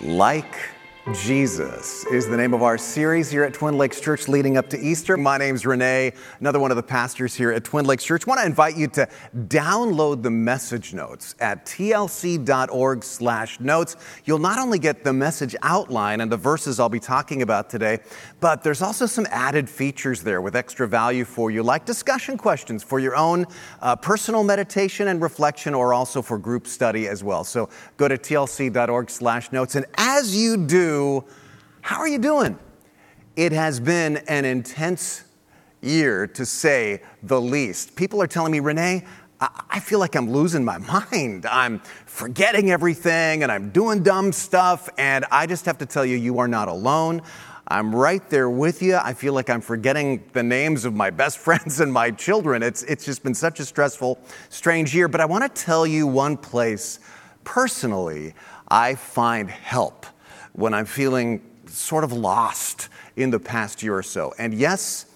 [0.00, 0.77] Like
[1.14, 4.78] Jesus is the name of our series here at Twin Lakes Church leading up to
[4.78, 5.16] Easter.
[5.16, 8.26] My name's Rene, another one of the pastors here at Twin Lakes Church.
[8.26, 13.96] I want to invite you to download the message notes at tlc.org slash notes.
[14.26, 18.00] You'll not only get the message outline and the verses I'll be talking about today,
[18.40, 22.82] but there's also some added features there with extra value for you, like discussion questions
[22.82, 23.46] for your own
[23.80, 27.44] uh, personal meditation and reflection, or also for group study as well.
[27.44, 29.74] So go to tlc.org slash notes.
[29.74, 30.97] And as you do,
[31.80, 32.58] how are you doing?
[33.36, 35.24] It has been an intense
[35.80, 37.94] year, to say the least.
[37.96, 39.04] People are telling me, Rene,
[39.40, 40.78] I feel like I'm losing my
[41.12, 41.46] mind.
[41.46, 44.88] I'm forgetting everything and I'm doing dumb stuff.
[44.98, 47.22] And I just have to tell you, you are not alone.
[47.68, 48.96] I'm right there with you.
[48.96, 52.62] I feel like I'm forgetting the names of my best friends and my children.
[52.62, 55.06] It's, it's just been such a stressful, strange year.
[55.06, 56.98] But I want to tell you one place
[57.44, 58.34] personally
[58.68, 60.04] I find help
[60.58, 64.34] when I'm feeling sort of lost in the past year or so.
[64.38, 65.06] And yes,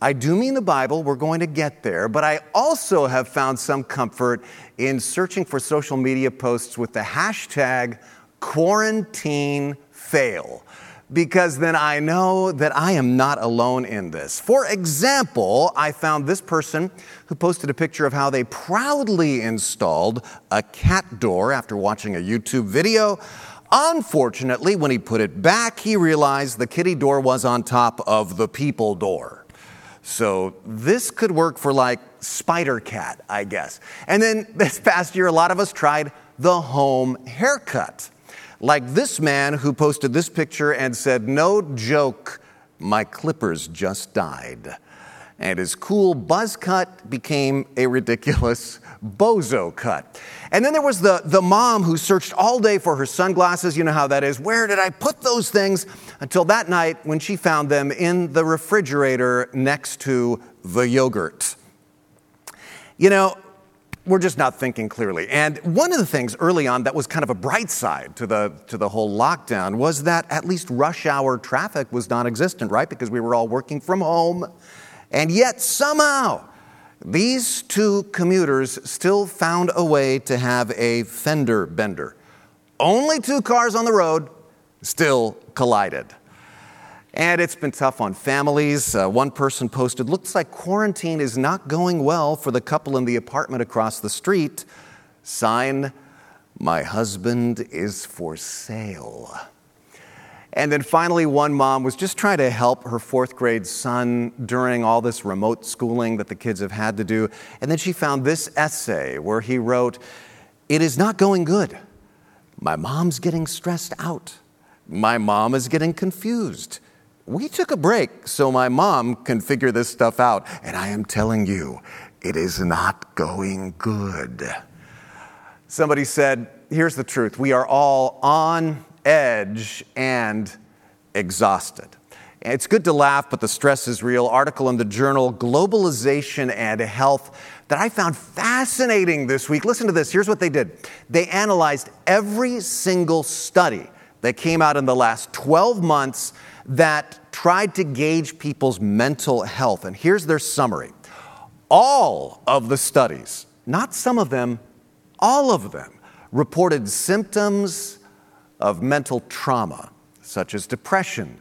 [0.00, 3.58] I do mean the Bible, we're going to get there, but I also have found
[3.58, 4.42] some comfort
[4.78, 7.98] in searching for social media posts with the hashtag
[8.40, 10.64] quarantine fail.
[11.12, 14.40] Because then I know that I am not alone in this.
[14.40, 16.90] For example, I found this person
[17.26, 22.18] who posted a picture of how they proudly installed a cat door after watching a
[22.18, 23.20] YouTube video
[23.70, 28.36] Unfortunately, when he put it back, he realized the kitty door was on top of
[28.36, 29.44] the people door.
[30.02, 33.80] So this could work for like Spider Cat, I guess.
[34.06, 38.08] And then this past year, a lot of us tried the home haircut.
[38.60, 42.40] Like this man who posted this picture and said, No joke,
[42.78, 44.76] my clippers just died.
[45.38, 50.20] And his cool buzz cut became a ridiculous bozo cut.
[50.52, 53.76] And then there was the, the mom who searched all day for her sunglasses.
[53.76, 54.38] You know how that is.
[54.40, 55.86] Where did I put those things?
[56.20, 61.56] Until that night when she found them in the refrigerator next to the yogurt.
[62.96, 63.36] You know,
[64.06, 65.28] we're just not thinking clearly.
[65.28, 68.26] And one of the things early on that was kind of a bright side to
[68.26, 72.70] the, to the whole lockdown was that at least rush hour traffic was non existent,
[72.70, 72.88] right?
[72.88, 74.50] Because we were all working from home.
[75.10, 76.48] And yet, somehow,
[77.08, 82.16] these two commuters still found a way to have a fender bender.
[82.80, 84.28] Only two cars on the road
[84.82, 86.06] still collided.
[87.14, 88.96] And it's been tough on families.
[88.96, 93.04] Uh, one person posted, Looks like quarantine is not going well for the couple in
[93.04, 94.64] the apartment across the street.
[95.22, 95.92] Sign,
[96.58, 99.32] My husband is for sale.
[100.56, 104.82] And then finally, one mom was just trying to help her fourth grade son during
[104.82, 107.28] all this remote schooling that the kids have had to do.
[107.60, 109.98] And then she found this essay where he wrote,
[110.70, 111.78] It is not going good.
[112.58, 114.38] My mom's getting stressed out.
[114.88, 116.80] My mom is getting confused.
[117.26, 120.46] We took a break so my mom can figure this stuff out.
[120.62, 121.80] And I am telling you,
[122.22, 124.48] it is not going good.
[125.68, 130.54] Somebody said, Here's the truth we are all on edge and
[131.14, 131.88] exhausted.
[132.42, 134.26] It's good to laugh, but the stress is real.
[134.26, 137.36] Article in the journal Globalization and Health
[137.68, 139.64] that I found fascinating this week.
[139.64, 140.12] Listen to this.
[140.12, 143.88] Here's what they did they analyzed every single study
[144.20, 146.32] that came out in the last 12 months
[146.66, 149.84] that tried to gauge people's mental health.
[149.84, 150.92] And here's their summary
[151.68, 154.60] all of the studies, not some of them,
[155.18, 155.98] all of them,
[156.30, 157.95] reported symptoms
[158.60, 159.90] of mental trauma,
[160.22, 161.40] such as depression,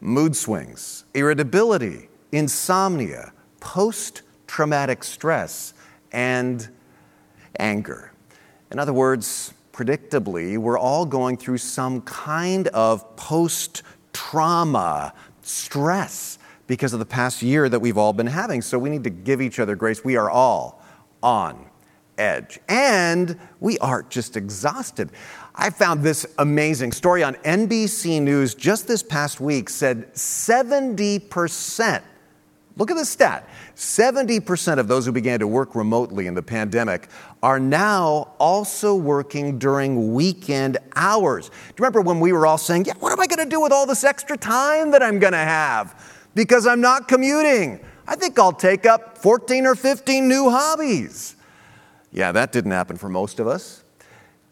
[0.00, 5.74] mood swings, irritability, insomnia, post traumatic stress,
[6.12, 6.68] and
[7.58, 8.12] anger.
[8.70, 15.12] In other words, predictably, we're all going through some kind of post trauma
[15.42, 18.60] stress because of the past year that we've all been having.
[18.62, 20.04] So we need to give each other grace.
[20.04, 20.82] We are all
[21.22, 21.66] on
[22.18, 22.58] edge.
[22.68, 25.10] And we are just exhausted.
[25.58, 32.02] I found this amazing story on NBC News just this past week said 70%,
[32.76, 37.08] look at the stat, 70% of those who began to work remotely in the pandemic
[37.42, 41.48] are now also working during weekend hours.
[41.48, 43.62] Do you remember when we were all saying, Yeah, what am I going to do
[43.62, 46.14] with all this extra time that I'm going to have?
[46.34, 47.80] Because I'm not commuting.
[48.06, 51.34] I think I'll take up 14 or 15 new hobbies.
[52.12, 53.84] Yeah, that didn't happen for most of us.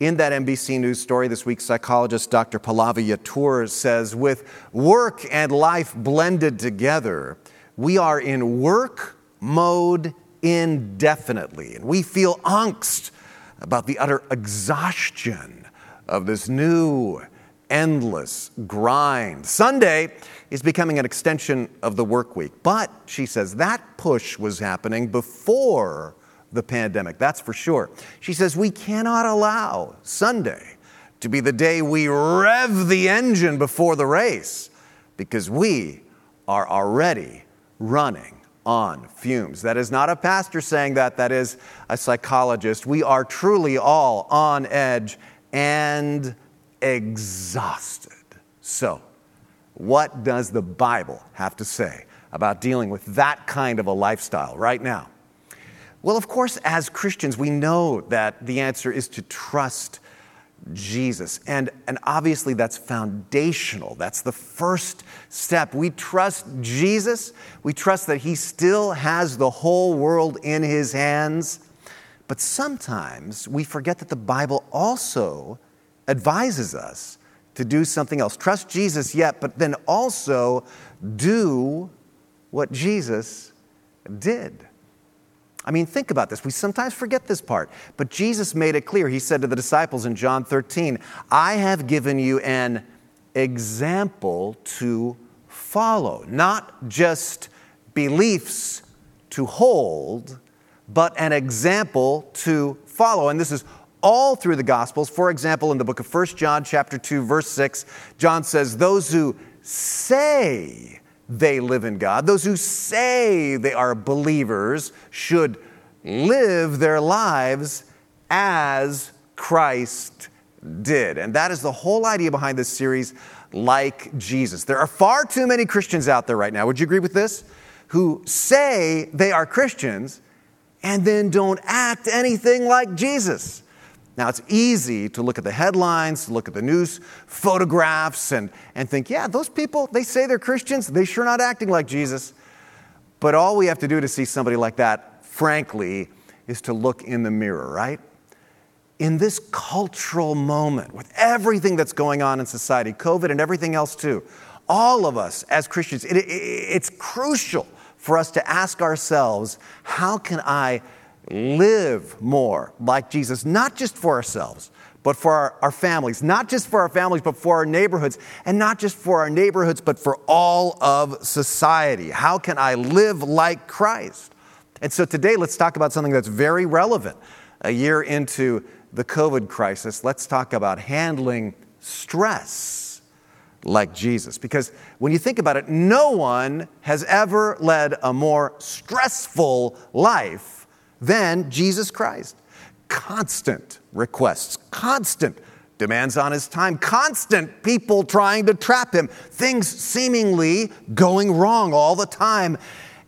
[0.01, 2.59] In that NBC News story this week, psychologist Dr.
[2.59, 4.43] Pallavi Yattur says with
[4.73, 7.39] work and life blended together,
[7.77, 10.13] we are in work mode
[10.43, 11.77] indefinitely.
[11.77, 13.13] And we feel angst
[13.61, 15.65] about the utter exhaustion
[16.09, 17.21] of this new
[17.71, 19.47] endless grind.
[19.47, 20.13] Sunday
[20.51, 22.51] is becoming an extension of the work week.
[22.65, 26.17] But, she says, that push was happening before
[26.55, 27.91] the pandemic, that's for sure.
[28.21, 30.77] She says, we cannot allow Sunday
[31.21, 34.71] to be the day we rev the engine before the race
[35.17, 36.03] because we
[36.47, 37.45] are already
[37.79, 39.63] running on fumes.
[39.63, 41.57] That is not a pastor saying that, that is
[41.89, 42.87] a psychologist.
[42.87, 45.19] We are truly all on edge
[45.53, 46.35] and
[46.81, 48.13] exhausted.
[48.61, 49.03] So,
[49.75, 54.57] what does the Bible have to say about dealing with that kind of a lifestyle
[54.57, 55.09] right now?
[56.05, 60.01] Well, of course, as Christians, we know that the answer is to trust
[60.75, 61.41] Jesus.
[61.47, 63.95] And, and obviously, that's foundational.
[63.95, 65.75] That's the first step.
[65.75, 67.33] We trust Jesus.
[67.63, 71.61] We trust that He still has the whole world in His hands.
[72.29, 75.59] But sometimes we forget that the Bible also
[76.07, 77.17] advises us
[77.55, 78.37] to do something else.
[78.37, 80.65] Trust Jesus, yet, but then also
[81.17, 81.89] do
[82.51, 83.55] what Jesus
[84.19, 84.69] did.
[85.65, 86.45] I mean, think about this.
[86.45, 89.09] We sometimes forget this part, but Jesus made it clear.
[89.09, 90.99] He said to the disciples in John 13,
[91.31, 92.85] I have given you an
[93.35, 95.17] example to
[95.49, 97.49] follow, not just
[97.95, 98.83] beliefs
[99.31, 100.39] to hold,
[100.89, 103.31] but an example to follow.
[103.31, 103.65] And this is
[104.03, 105.09] all through the Gospels.
[105.09, 107.87] For example, in the book of 1 John, chapter 2, verse 6,
[108.19, 114.93] John says, Those who say they live in God, those who say they are believers,
[115.11, 115.57] should
[116.05, 117.85] live their lives
[118.31, 120.29] as Christ
[120.83, 121.19] did.
[121.19, 123.15] And that is the whole idea behind this series,
[123.53, 124.65] like Jesus.
[124.65, 127.45] There are far too many Christians out there right now, would you agree with this?
[127.89, 130.21] Who say they are Christians
[130.83, 133.63] and then don't act anything like Jesus.
[134.17, 138.51] Now, it's easy to look at the headlines, to look at the news photographs, and,
[138.75, 142.33] and think, yeah, those people, they say they're Christians, they sure not acting like Jesus.
[143.19, 146.09] But all we have to do to see somebody like that, frankly,
[146.47, 147.99] is to look in the mirror, right?
[148.99, 153.97] In this cultural moment, with everything that's going on in society, COVID and everything else
[153.97, 154.23] too,
[154.69, 160.19] all of us as Christians, it, it, it's crucial for us to ask ourselves how
[160.19, 160.83] can I
[161.31, 164.71] live more like Jesus, not just for ourselves,
[165.03, 168.59] but for our, our, families, not just for our families, but for our neighborhoods, and
[168.59, 172.11] not just for our neighborhoods, but for all of society.
[172.11, 174.35] How can I live like Christ?
[174.81, 177.17] And so today, let's talk about something that's very relevant.
[177.61, 183.03] A year into the COVID crisis, let's talk about handling stress
[183.65, 184.39] like Jesus.
[184.39, 190.54] Because when you think about it, no one has ever led a more stressful life
[191.07, 192.37] than Jesus Christ.
[192.89, 195.39] Constant requests, constant
[195.79, 201.97] demands on his time, constant people trying to trap him, things seemingly going wrong all
[201.97, 202.57] the time.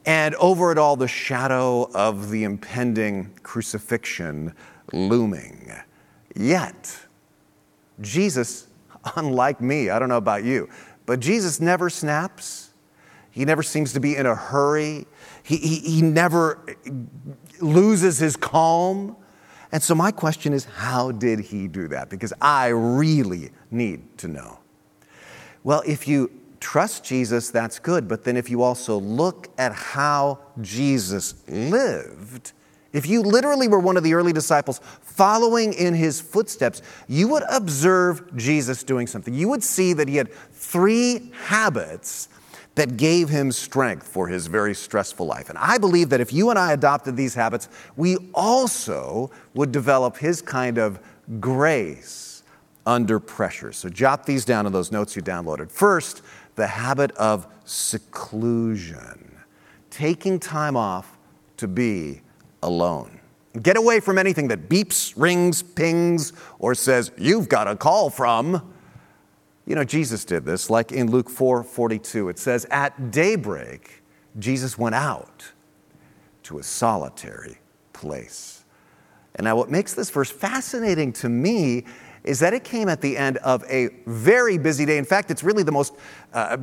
[0.04, 4.54] And over it all, the shadow of the impending crucifixion
[4.92, 5.72] looming.
[6.34, 6.96] Yet,
[8.00, 8.68] Jesus,
[9.16, 10.68] unlike me, I don't know about you,
[11.06, 12.70] but Jesus never snaps.
[13.30, 15.06] He never seems to be in a hurry.
[15.42, 16.64] He, he, he never
[17.60, 19.16] loses his calm.
[19.72, 22.08] And so, my question is how did he do that?
[22.08, 24.60] Because I really need to know.
[25.64, 26.30] Well, if you
[26.60, 28.08] trust Jesus, that's good.
[28.08, 32.52] But then, if you also look at how Jesus lived,
[32.92, 37.42] if you literally were one of the early disciples following in his footsteps, you would
[37.50, 39.34] observe Jesus doing something.
[39.34, 42.28] You would see that he had three habits
[42.76, 45.48] that gave him strength for his very stressful life.
[45.48, 50.16] And I believe that if you and I adopted these habits, we also would develop
[50.18, 51.00] his kind of
[51.40, 52.44] grace
[52.84, 53.72] under pressure.
[53.72, 55.70] So jot these down in those notes you downloaded.
[55.70, 56.22] First,
[56.54, 59.36] the habit of seclusion,
[59.90, 61.18] taking time off
[61.56, 62.20] to be
[62.62, 63.20] alone.
[63.62, 68.74] Get away from anything that beeps, rings, pings, or says, You've got a call from
[69.66, 72.28] you know, Jesus did this, like in Luke 4 42.
[72.28, 74.02] It says, At daybreak,
[74.38, 75.52] Jesus went out
[76.44, 77.58] to a solitary
[77.92, 78.64] place.
[79.34, 81.84] And now, what makes this verse fascinating to me
[82.26, 84.98] is that it came at the end of a very busy day.
[84.98, 85.94] In fact, it's really the most
[86.34, 86.56] uh,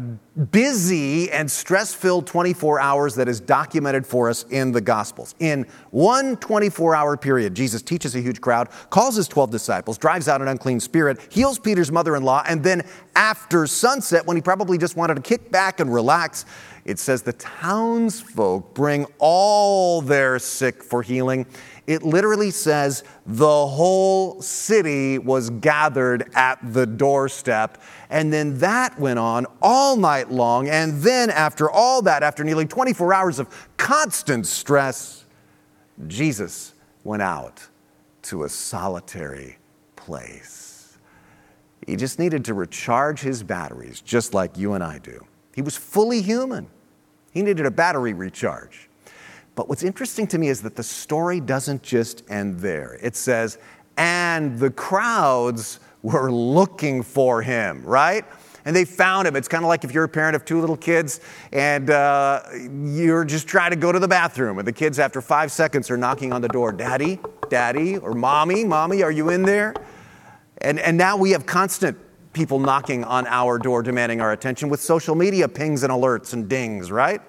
[0.51, 5.33] busy and stress filled 24 hours that is documented for us in the Gospels.
[5.39, 10.27] In one 24 hour period, Jesus teaches a huge crowd, calls his 12 disciples, drives
[10.27, 12.83] out an unclean spirit, heals Peter's mother in law, and then
[13.15, 16.45] after sunset when he probably just wanted to kick back and relax.
[16.85, 21.45] It says the townsfolk bring all their sick for healing.
[21.85, 27.81] It literally says the whole city was gathered at the doorstep.
[28.09, 30.69] And then that went on all night long.
[30.69, 35.25] And then, after all that, after nearly 24 hours of constant stress,
[36.07, 36.73] Jesus
[37.03, 37.67] went out
[38.23, 39.57] to a solitary
[39.97, 40.97] place.
[41.85, 45.25] He just needed to recharge his batteries, just like you and I do.
[45.53, 46.67] He was fully human.
[47.31, 48.89] He needed a battery recharge.
[49.55, 52.97] But what's interesting to me is that the story doesn't just end there.
[53.01, 53.59] It says,
[53.97, 58.25] and the crowds were looking for him, right?
[58.65, 59.35] And they found him.
[59.35, 61.19] It's kind of like if you're a parent of two little kids
[61.51, 62.41] and uh,
[62.83, 65.97] you're just trying to go to the bathroom, and the kids, after five seconds, are
[65.97, 67.19] knocking on the door Daddy,
[67.49, 69.73] Daddy, or Mommy, Mommy, are you in there?
[70.59, 71.97] And, and now we have constant
[72.31, 76.49] people knocking on our door demanding our attention with social media pings and alerts and
[76.49, 77.21] dings, right?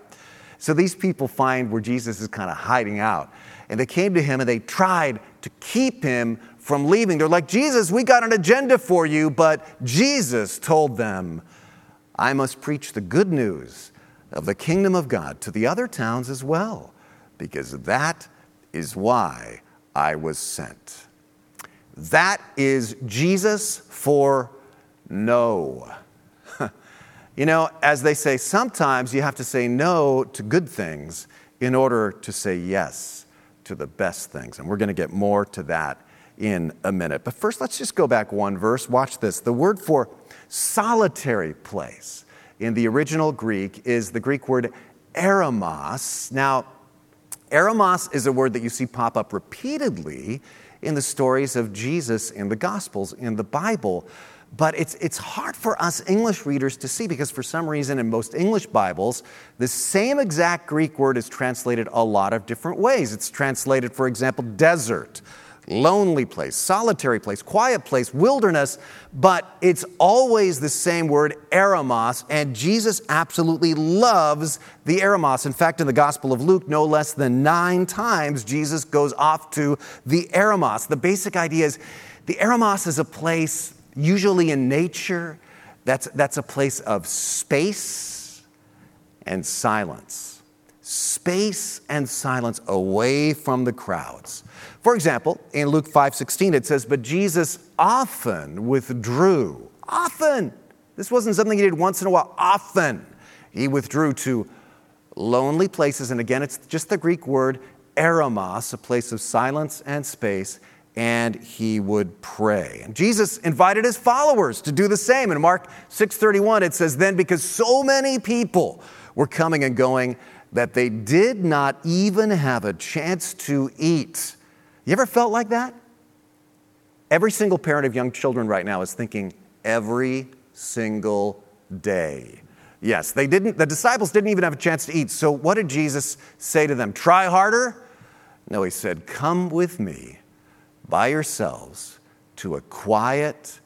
[0.64, 3.30] So these people find where Jesus is kind of hiding out.
[3.68, 7.18] And they came to him and they tried to keep him from leaving.
[7.18, 9.28] They're like, Jesus, we got an agenda for you.
[9.28, 11.42] But Jesus told them,
[12.16, 13.92] I must preach the good news
[14.32, 16.94] of the kingdom of God to the other towns as well,
[17.36, 18.26] because that
[18.72, 19.60] is why
[19.94, 21.08] I was sent.
[21.94, 24.50] That is Jesus for
[25.10, 25.94] no.
[27.36, 31.26] You know, as they say, sometimes you have to say no to good things
[31.60, 33.26] in order to say yes
[33.64, 34.60] to the best things.
[34.60, 36.00] And we're going to get more to that
[36.38, 37.24] in a minute.
[37.24, 38.88] But first, let's just go back one verse.
[38.88, 39.40] Watch this.
[39.40, 40.08] The word for
[40.48, 42.24] solitary place
[42.60, 44.72] in the original Greek is the Greek word
[45.14, 46.30] eremos.
[46.30, 46.66] Now,
[47.50, 50.40] eremos is a word that you see pop up repeatedly
[50.82, 54.06] in the stories of Jesus in the Gospels, in the Bible.
[54.56, 58.08] But it's, it's hard for us English readers to see because, for some reason, in
[58.08, 59.22] most English Bibles,
[59.58, 63.12] the same exact Greek word is translated a lot of different ways.
[63.12, 65.22] It's translated, for example, desert,
[65.66, 68.78] lonely place, solitary place, quiet place, wilderness,
[69.12, 75.46] but it's always the same word, eremos, and Jesus absolutely loves the eremos.
[75.46, 79.50] In fact, in the Gospel of Luke, no less than nine times, Jesus goes off
[79.52, 80.86] to the eremos.
[80.86, 81.78] The basic idea is
[82.26, 85.38] the eremos is a place usually in nature,
[85.84, 88.42] that's, that's a place of space
[89.26, 90.42] and silence.
[90.80, 94.44] Space and silence away from the crowds.
[94.82, 100.52] For example, in Luke 5:16 it says, "But Jesus often withdrew." Often.
[100.96, 102.34] This wasn't something he did once in a while.
[102.36, 103.06] Often.
[103.50, 104.46] He withdrew to
[105.16, 107.60] lonely places and again it's just the Greek word
[107.96, 110.60] eremos, a place of silence and space
[110.96, 112.82] and he would pray.
[112.84, 115.32] And Jesus invited his followers to do the same.
[115.32, 118.80] In Mark 6:31 it says then because so many people
[119.14, 120.16] were coming and going
[120.52, 124.36] that they did not even have a chance to eat.
[124.84, 125.74] You ever felt like that?
[127.10, 129.32] Every single parent of young children right now is thinking
[129.64, 131.42] every single
[131.80, 132.40] day.
[132.80, 135.10] Yes, they didn't the disciples didn't even have a chance to eat.
[135.10, 136.92] So what did Jesus say to them?
[136.92, 137.82] Try harder?
[138.48, 140.18] No, he said, "Come with me."
[140.88, 141.98] By yourselves
[142.36, 143.60] to a quiet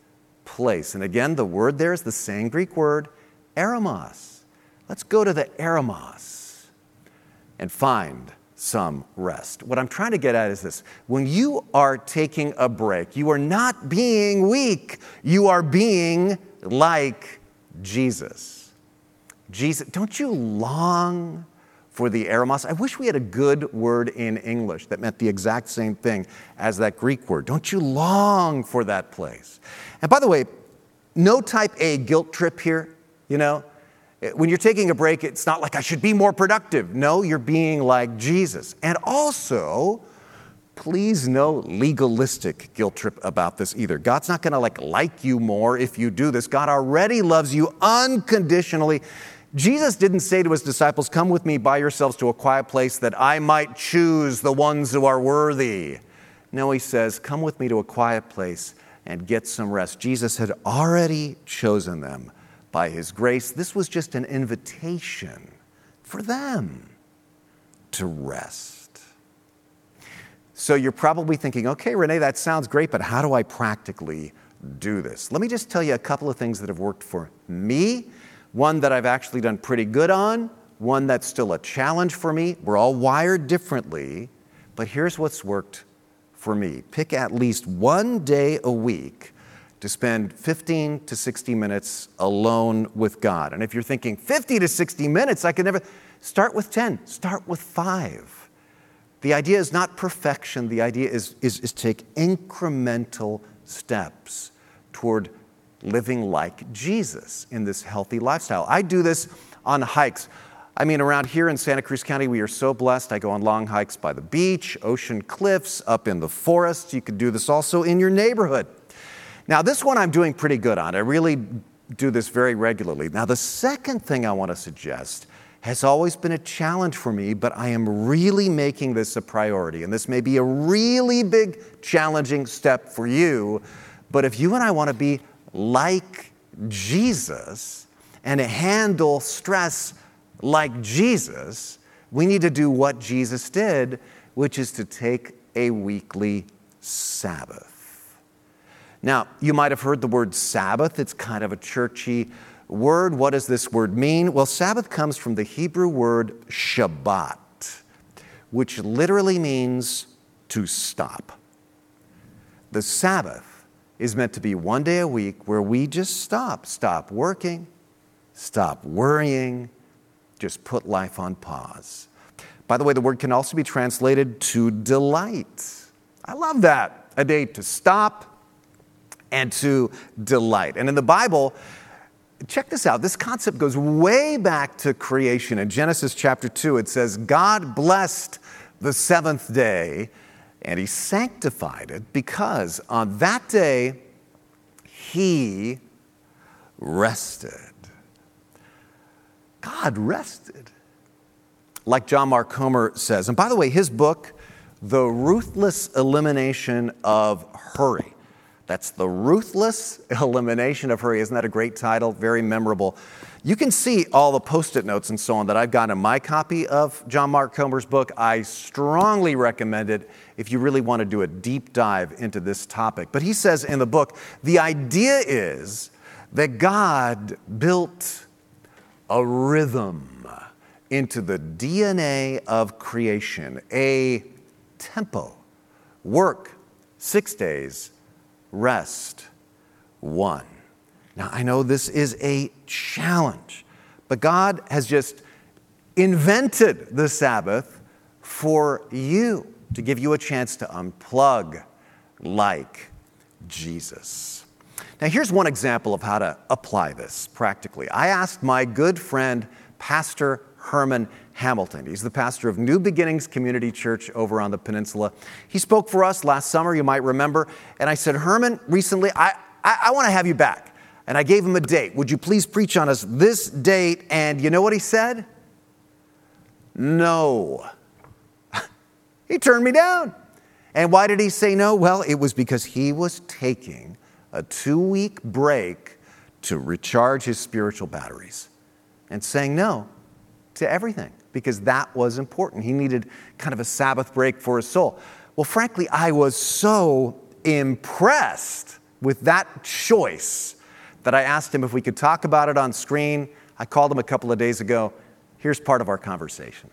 [0.44, 0.94] place.
[0.94, 3.08] And again, the word there is the same Greek word,
[3.56, 4.40] eremos.
[4.88, 6.66] Let's go to the eremos
[7.58, 9.62] and find some rest.
[9.62, 13.30] What I'm trying to get at is this when you are taking a break, you
[13.30, 17.40] are not being weak, you are being like
[17.82, 18.72] Jesus.
[19.50, 21.46] Jesus, don't you long
[21.98, 22.64] for the eremos.
[22.64, 26.28] I wish we had a good word in English that meant the exact same thing
[26.56, 27.44] as that Greek word.
[27.44, 29.58] Don't you long for that place?
[30.00, 30.44] And by the way,
[31.16, 32.94] no type A guilt trip here,
[33.26, 33.64] you know?
[34.22, 36.94] Eh, when you're taking a break, it's not like I should be more productive.
[36.94, 38.76] No, you're being like Jesus.
[38.80, 40.00] And also,
[40.76, 43.98] please no legalistic guilt trip about this either.
[43.98, 46.46] God's not going to like like you more if you do this.
[46.46, 49.02] God already loves you unconditionally.
[49.54, 52.98] Jesus didn't say to his disciples, Come with me by yourselves to a quiet place
[52.98, 55.98] that I might choose the ones who are worthy.
[56.52, 58.74] No, he says, Come with me to a quiet place
[59.06, 59.98] and get some rest.
[59.98, 62.30] Jesus had already chosen them
[62.72, 63.50] by his grace.
[63.50, 65.50] This was just an invitation
[66.02, 66.90] for them
[67.92, 69.00] to rest.
[70.52, 74.32] So you're probably thinking, okay, Rene, that sounds great, but how do I practically
[74.78, 75.32] do this?
[75.32, 78.06] Let me just tell you a couple of things that have worked for me
[78.52, 82.56] one that I've actually done pretty good on, one that's still a challenge for me.
[82.62, 84.28] We're all wired differently,
[84.76, 85.84] but here's what's worked
[86.34, 89.32] for me pick at least one day a week
[89.80, 93.52] to spend 15 to 60 minutes alone with God.
[93.52, 95.80] And if you're thinking 50 to 60 minutes, I could never,
[96.20, 98.48] start with 10, start with five.
[99.20, 104.52] The idea is not perfection, the idea is, is, is take incremental steps
[104.92, 105.30] toward
[105.82, 108.64] living like Jesus in this healthy lifestyle.
[108.68, 109.28] I do this
[109.64, 110.28] on hikes.
[110.76, 113.12] I mean, around here in Santa Cruz County, we are so blessed.
[113.12, 116.94] I go on long hikes by the beach, ocean cliffs, up in the forests.
[116.94, 118.66] You could do this also in your neighborhood.
[119.48, 120.94] Now, this one I'm doing pretty good on.
[120.94, 121.36] I really
[121.96, 123.08] do this very regularly.
[123.08, 125.26] Now, the second thing I want to suggest
[125.62, 129.82] has always been a challenge for me, but I am really making this a priority.
[129.82, 133.60] And this may be a really big, challenging step for you.
[134.10, 135.20] But if you and I want to be
[135.58, 136.32] like
[136.68, 137.88] Jesus
[138.24, 139.94] and handle stress
[140.40, 141.78] like Jesus,
[142.12, 143.98] we need to do what Jesus did,
[144.34, 146.46] which is to take a weekly
[146.80, 148.16] Sabbath.
[149.02, 150.98] Now, you might have heard the word Sabbath.
[150.98, 152.30] It's kind of a churchy
[152.68, 153.14] word.
[153.14, 154.32] What does this word mean?
[154.32, 157.82] Well, Sabbath comes from the Hebrew word Shabbat,
[158.50, 160.06] which literally means
[160.50, 161.32] to stop.
[162.70, 163.57] The Sabbath
[163.98, 167.66] is meant to be one day a week where we just stop, stop working,
[168.32, 169.68] stop worrying,
[170.38, 172.08] just put life on pause.
[172.66, 175.74] By the way, the word can also be translated to delight.
[176.24, 177.12] I love that.
[177.16, 178.38] A day to stop,
[179.30, 179.90] and to
[180.24, 180.76] delight.
[180.76, 181.54] And in the Bible,
[182.46, 183.02] check this out.
[183.02, 185.58] This concept goes way back to creation.
[185.58, 188.38] In Genesis chapter 2, it says, God blessed
[188.80, 190.10] the seventh day
[190.62, 193.94] and he sanctified it because on that day
[194.84, 195.78] he
[196.78, 197.52] rested.
[199.60, 200.70] God rested.
[201.84, 204.34] Like John Mark Comer says, and by the way, his book,
[204.82, 208.14] The Ruthless Elimination of Hurry,
[208.68, 211.20] that's the ruthless elimination of hurry.
[211.20, 212.12] Isn't that a great title?
[212.12, 212.98] Very memorable.
[213.44, 215.98] You can see all the post it notes and so on that I've got in
[215.98, 218.10] my copy of John Mark Comer's book.
[218.16, 222.66] I strongly recommend it if you really want to do a deep dive into this
[222.66, 223.10] topic.
[223.12, 225.90] But he says in the book the idea is
[226.32, 228.26] that God built
[229.08, 230.26] a rhythm
[230.90, 234.24] into the DNA of creation, a
[234.78, 235.36] tempo.
[236.02, 236.56] Work
[236.98, 237.92] six days
[238.50, 239.26] rest
[240.00, 240.46] one.
[241.18, 243.66] Now, I know this is a challenge,
[244.06, 245.22] but God has just
[245.96, 247.80] invented the Sabbath
[248.20, 251.64] for you to give you a chance to unplug
[252.20, 252.92] like
[253.48, 254.46] Jesus.
[255.00, 257.90] Now, here's one example of how to apply this practically.
[257.90, 259.48] I asked my good friend,
[259.80, 261.86] Pastor Herman Hamilton.
[261.86, 265.12] He's the pastor of New Beginnings Community Church over on the peninsula.
[265.48, 267.48] He spoke for us last summer, you might remember.
[267.80, 269.32] And I said, Herman, recently, I,
[269.64, 270.67] I, I want to have you back.
[271.08, 271.96] And I gave him a date.
[271.96, 274.04] Would you please preach on us this date?
[274.10, 275.24] And you know what he said?
[276.76, 277.66] No.
[279.26, 280.14] he turned me down.
[280.74, 281.74] And why did he say no?
[281.74, 283.96] Well, it was because he was taking
[284.34, 285.96] a two week break
[286.42, 288.50] to recharge his spiritual batteries
[289.08, 289.88] and saying no
[290.56, 292.64] to everything because that was important.
[292.64, 294.98] He needed kind of a Sabbath break for his soul.
[295.36, 300.56] Well, frankly, I was so impressed with that choice
[301.08, 303.30] that I asked him if we could talk about it on screen.
[303.58, 304.92] I called him a couple of days ago.
[305.38, 306.68] Here's part of our conversation.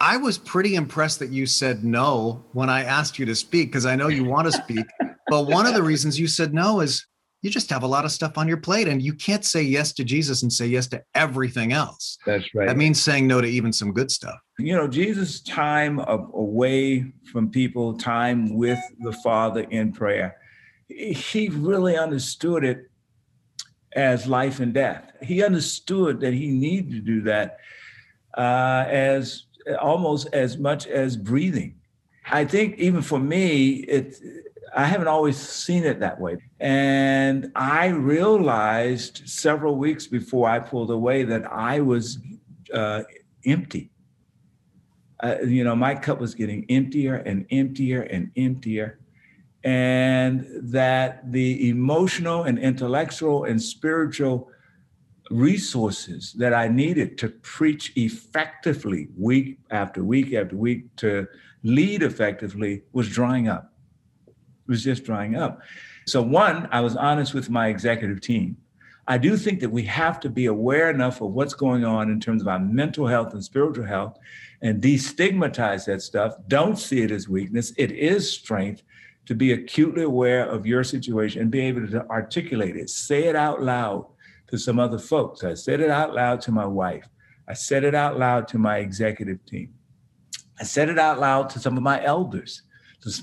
[0.00, 3.84] I was pretty impressed that you said no when I asked you to speak because
[3.84, 4.86] I know you want to speak.
[5.26, 7.04] but one of the reasons you said no is
[7.40, 9.92] you just have a lot of stuff on your plate and you can't say yes
[9.94, 12.18] to Jesus and say yes to everything else.
[12.24, 12.68] That's right.
[12.68, 14.38] That means saying no to even some good stuff.
[14.60, 20.36] You know, Jesus' time of, away from people, time with the Father in prayer,
[20.86, 22.86] he really understood it
[23.94, 25.12] as life and death.
[25.22, 27.58] He understood that he needed to do that
[28.36, 29.44] uh, as
[29.80, 31.76] almost as much as breathing.
[32.30, 34.16] I think even for me, it
[34.74, 36.38] I haven't always seen it that way.
[36.58, 42.18] And I realized several weeks before I pulled away that I was
[42.72, 43.02] uh,
[43.44, 43.90] empty.
[45.22, 48.98] Uh, you know, my cup was getting emptier and emptier and emptier.
[49.64, 54.50] And that the emotional and intellectual and spiritual
[55.30, 61.26] resources that I needed to preach effectively week after week after week, to
[61.62, 63.72] lead effectively, was drying up
[64.26, 64.34] It
[64.66, 65.60] was just drying up.
[66.06, 68.56] So, one, I was honest with my executive team.
[69.08, 72.20] I do think that we have to be aware enough of what's going on in
[72.20, 74.16] terms of our mental health and spiritual health
[74.60, 76.34] and destigmatize that stuff.
[76.46, 78.82] Don't see it as weakness, it is strength.
[79.26, 83.36] To be acutely aware of your situation and be able to articulate it, say it
[83.36, 84.06] out loud
[84.48, 85.44] to some other folks.
[85.44, 87.08] I said it out loud to my wife.
[87.48, 89.72] I said it out loud to my executive team.
[90.60, 92.62] I said it out loud to some of my elders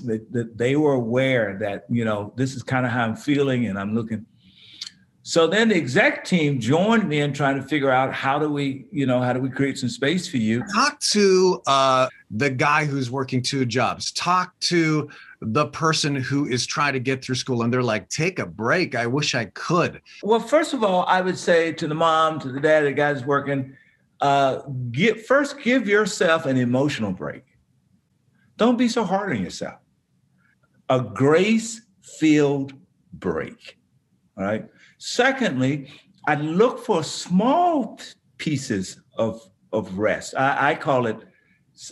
[0.04, 3.78] that they were aware that, you know, this is kind of how I'm feeling and
[3.78, 4.26] I'm looking.
[5.22, 8.86] So then the exec team joined me in trying to figure out how do we,
[8.90, 10.64] you know, how do we create some space for you?
[10.74, 14.12] Talk to uh, the guy who's working two jobs.
[14.12, 15.08] Talk to
[15.40, 18.94] the person who is trying to get through school and they're like, take a break.
[18.94, 20.02] I wish I could.
[20.22, 23.24] Well, first of all, I would say to the mom, to the dad, the guys
[23.24, 23.74] working,
[24.20, 27.44] uh, get first give yourself an emotional break.
[28.58, 29.78] Don't be so hard on yourself.
[30.90, 32.74] A grace-filled
[33.14, 33.78] break.
[34.36, 34.66] All right.
[34.98, 35.90] Secondly,
[36.26, 37.98] I look for small
[38.36, 39.40] pieces of,
[39.72, 40.34] of rest.
[40.36, 41.16] I, I call it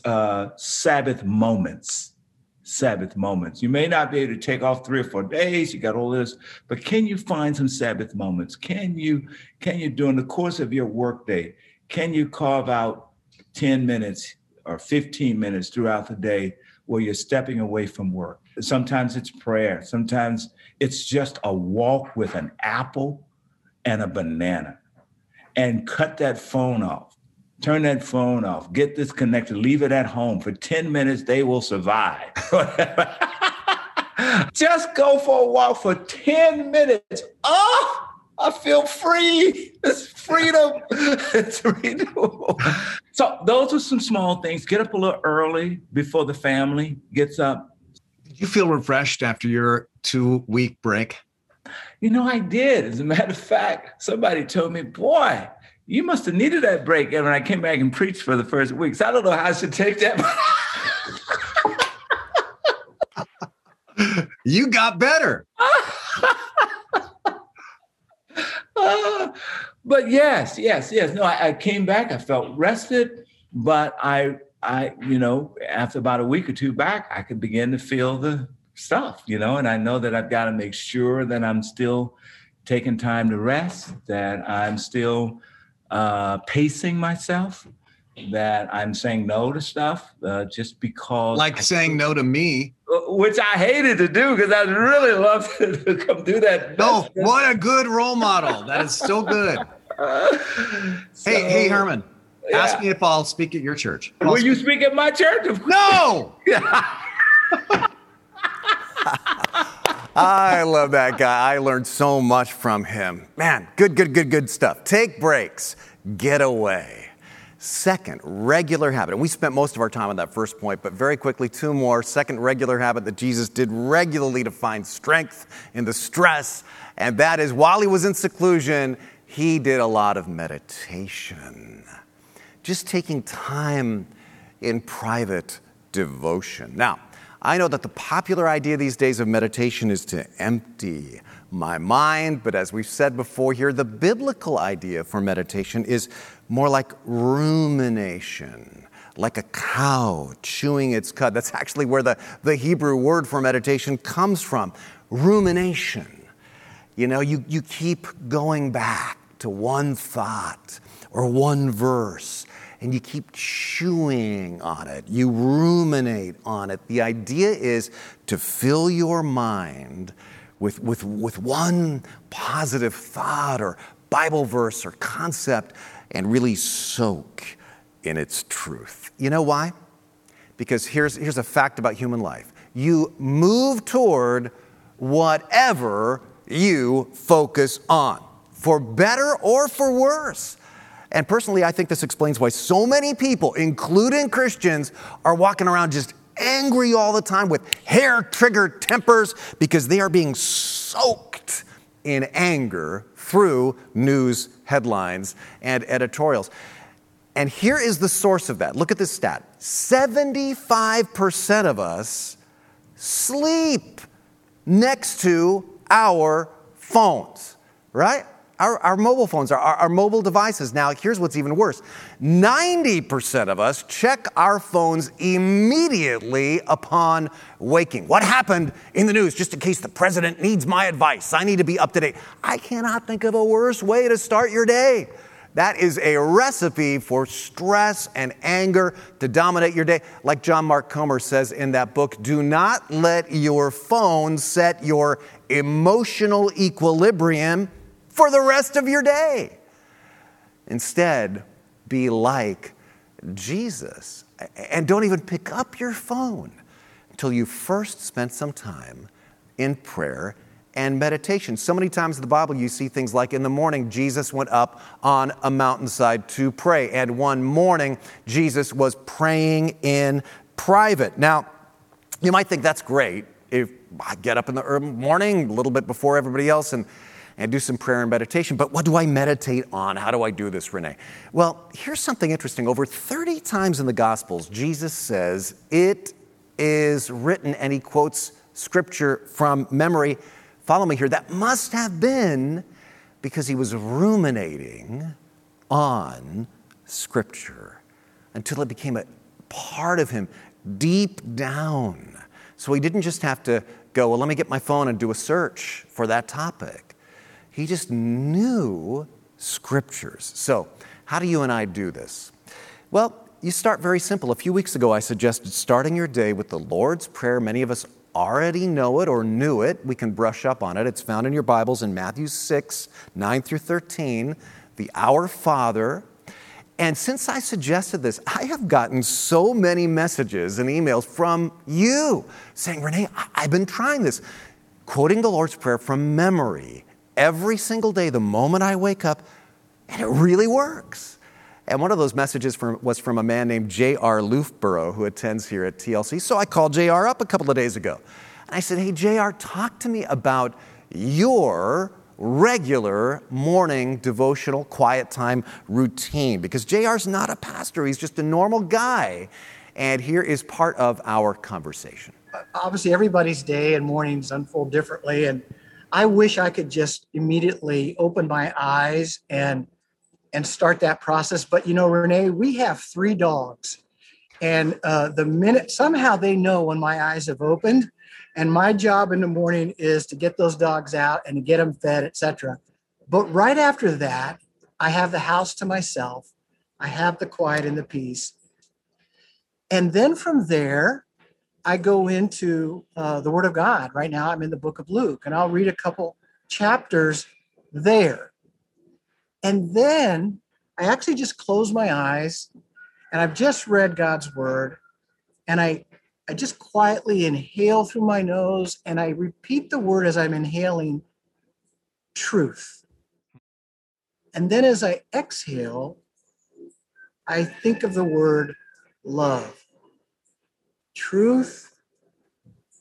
[0.05, 2.13] uh, Sabbath moments.
[2.69, 3.63] Sabbath moments.
[3.63, 5.73] You may not be able to take off three or four days.
[5.73, 6.37] You got all this,
[6.69, 8.57] but can you find some Sabbath moments?
[8.57, 9.29] Can you
[9.61, 11.55] can you during the course of your workday
[11.89, 13.11] can you carve out
[13.55, 16.55] 10 minutes or 15 minutes throughout the day
[16.87, 18.41] where you're stepping away from work?
[18.61, 20.51] Sometimes it's prayer, sometimes
[20.81, 23.27] it's just a walk with an apple
[23.85, 24.79] and a banana
[25.57, 27.08] and cut that phone off.
[27.61, 31.61] Turn that phone off, get disconnected, leave it at home for 10 minutes, they will
[31.61, 32.33] survive.
[34.53, 37.25] just go for a walk for 10 minutes.
[37.42, 39.73] Oh, I feel free.
[39.83, 40.83] It's freedom.
[40.90, 42.14] it's freedom.
[43.11, 44.64] so those are some small things.
[44.64, 47.77] Get up a little early before the family gets up.
[48.25, 51.16] Did you feel refreshed after your two week break?
[52.01, 52.85] You know, I did.
[52.85, 55.49] As a matter of fact, somebody told me, boy,
[55.88, 57.14] you must have needed that break.
[57.14, 59.31] And when I came back and preached for the first week, so I don't know
[59.31, 60.22] how I should take that.
[64.44, 65.46] you got better.
[68.81, 69.33] Uh,
[69.85, 71.12] but yes, yes, yes.
[71.12, 72.12] No, I, I, came back.
[72.12, 77.11] I felt rested, but I, I, you know, after about a week or two back,
[77.12, 80.44] I could begin to feel the stuff, you know, and I know that I've got
[80.44, 82.16] to make sure that I'm still
[82.64, 85.40] taking time to rest, that I'm still
[85.90, 87.66] uh, pacing myself,
[88.33, 91.38] that I'm saying no to stuff uh, just because.
[91.38, 92.74] Like I saying no to me.
[92.92, 96.79] Uh, which I hated to do because I really love to come do that.
[96.79, 98.64] No, what a good role model.
[98.64, 99.59] That is so good.
[101.12, 102.03] so, hey, hey, Herman.
[102.48, 102.59] Yeah.
[102.59, 104.14] Ask me if I'll speak at your church.
[104.20, 104.46] I'll Will speak.
[104.46, 105.59] you speak at my church?
[105.66, 106.35] No.
[110.16, 111.55] I love that guy.
[111.55, 113.27] I learned so much from him.
[113.37, 114.85] Man, good, good, good, good stuff.
[114.85, 115.77] Take breaks,
[116.16, 117.09] get away.
[117.61, 119.14] Second, regular habit.
[119.14, 121.75] And we spent most of our time on that first point, but very quickly, two
[121.75, 122.05] more.
[122.05, 126.62] Second, regular habit that Jesus did regularly to find strength in the stress.
[126.97, 131.85] And that is while he was in seclusion, he did a lot of meditation.
[132.62, 134.07] Just taking time
[134.61, 135.59] in private
[135.90, 136.73] devotion.
[136.77, 137.01] Now,
[137.40, 141.20] I know that the popular idea these days of meditation is to empty
[141.51, 146.09] my mind, but as we've said before here, the biblical idea for meditation is
[146.48, 151.33] more like rumination, like a cow chewing its cud.
[151.33, 154.72] That's actually where the, the Hebrew word for meditation comes from
[155.09, 156.27] rumination.
[156.96, 160.81] You know, you, you keep going back to one thought
[161.12, 162.46] or one verse
[162.81, 165.05] and you keep chewing on it.
[165.09, 166.81] You ruminate on it.
[166.87, 167.91] The idea is
[168.27, 170.12] to fill your mind
[170.61, 173.77] with, with, with one positive thought or
[174.11, 175.75] Bible verse or concept
[176.12, 177.45] and really soak
[178.03, 179.11] in its truth.
[179.19, 179.73] You know why?
[180.57, 184.53] Because here's, here's a fact about human life you move toward
[184.99, 190.57] whatever you focus on, for better or for worse.
[191.12, 194.92] And personally, I think this explains why so many people, including Christians,
[195.25, 200.09] are walking around just angry all the time with hair triggered tempers because they are
[200.09, 201.64] being soaked
[202.05, 206.51] in anger through news headlines and editorials.
[207.35, 208.77] And here is the source of that.
[208.77, 212.37] Look at this stat 75% of us
[212.97, 214.01] sleep
[214.66, 217.57] next to our phones,
[217.92, 218.25] right?
[218.59, 220.75] Our, our mobile phones, our, our mobile devices.
[220.75, 221.83] Now, here's what's even worse
[222.21, 228.09] 90% of us check our phones immediately upon waking.
[228.09, 231.33] What happened in the news, just in case the president needs my advice?
[231.33, 232.16] I need to be up to date.
[232.42, 235.09] I cannot think of a worse way to start your day
[235.55, 240.03] That is a recipe for stress and anger to dominate your day.
[240.23, 245.18] Like John Mark Comer says in that book, do not let your phone set your
[245.49, 247.68] emotional equilibrium
[248.19, 249.57] for the rest of your day.
[250.67, 251.45] Instead,
[251.87, 252.75] be like
[253.33, 254.25] Jesus.
[254.71, 256.51] And don't even pick up your phone
[257.11, 259.09] until you first spent some time
[259.57, 260.35] in prayer
[260.75, 261.57] and meditation.
[261.57, 264.51] So many times in the Bible, you see things like in the morning, Jesus went
[264.51, 266.91] up on a mountainside to pray.
[266.91, 270.25] And one morning, Jesus was praying in
[270.57, 271.17] private.
[271.17, 271.47] Now,
[272.21, 275.87] you might think that's great if I get up in the morning, a little bit
[275.87, 276.85] before everybody else, and,
[277.38, 278.57] and do some prayer and meditation.
[278.57, 279.96] But what do I meditate on?
[279.96, 280.96] How do I do this, Rene?
[281.33, 282.68] Well, here's something interesting.
[282.68, 286.12] Over 30 times in the Gospels, Jesus says, It
[286.59, 290.18] is written, and he quotes scripture from memory
[290.68, 292.62] follow me here, that must have been
[293.22, 295.14] because he was ruminating
[295.70, 296.46] on
[296.85, 297.81] Scripture
[298.35, 299.05] until it became a
[299.48, 300.29] part of him
[300.77, 302.22] deep down.
[302.59, 305.11] So he didn't just have to go, well, let me get my phone and do
[305.11, 306.88] a search for that topic.
[307.59, 310.31] He just knew Scriptures.
[310.37, 310.68] So,
[311.07, 312.31] how do you and I do this?
[312.92, 314.31] Well, you start very simple.
[314.31, 317.40] A few weeks ago, I suggested starting your day with the Lord's Prayer.
[317.40, 320.87] Many of us already know it or knew it, we can brush up on it.
[320.87, 324.37] It's found in your Bibles in Matthew 6, 9 through 13,
[324.77, 326.05] the Our Father.
[326.79, 332.25] And since I suggested this, I have gotten so many messages and emails from you
[332.55, 334.23] saying, Rene, I've been trying this,
[334.87, 336.85] quoting the Lord's Prayer from memory
[337.19, 339.23] every single day, the moment I wake up,
[339.89, 341.19] and it really works.
[341.67, 344.21] And one of those messages from, was from a man named J.R.
[344.21, 346.21] Loofborough, who attends here at TLC.
[346.21, 347.07] So I called J.R.
[347.07, 348.01] up a couple of days ago.
[348.47, 350.59] And I said, Hey, J.R., talk to me about
[350.95, 356.41] your regular morning devotional quiet time routine.
[356.41, 359.29] Because JR's not a pastor, he's just a normal guy.
[359.77, 362.15] And here is part of our conversation.
[362.55, 365.27] Obviously, everybody's day and mornings unfold differently.
[365.27, 365.43] And
[365.92, 369.66] I wish I could just immediately open my eyes and
[370.33, 371.44] and start that process.
[371.44, 373.79] But you know, Rene, we have three dogs,
[374.42, 377.90] and uh, the minute somehow they know when my eyes have opened,
[378.37, 381.57] and my job in the morning is to get those dogs out and to get
[381.57, 382.59] them fed, etc.
[383.09, 384.40] But right after that,
[384.79, 386.31] I have the house to myself.
[386.79, 388.35] I have the quiet and the peace,
[389.70, 391.05] and then from there.
[391.64, 393.90] I go into uh, the Word of God.
[393.94, 396.16] Right now, I'm in the book of Luke, and I'll read a couple
[396.49, 397.27] chapters
[397.73, 398.33] there
[399.42, 400.40] and then
[400.79, 402.51] I actually just close my eyes
[403.12, 404.77] and I've just read God's word
[405.47, 405.85] and I
[406.31, 411.01] I just quietly inhale through my nose and I repeat the word as I'm inhaling
[412.14, 412.85] truth.
[414.35, 415.97] And then as I exhale,
[417.27, 418.55] I think of the word
[419.05, 419.64] love.
[420.99, 421.71] Truth,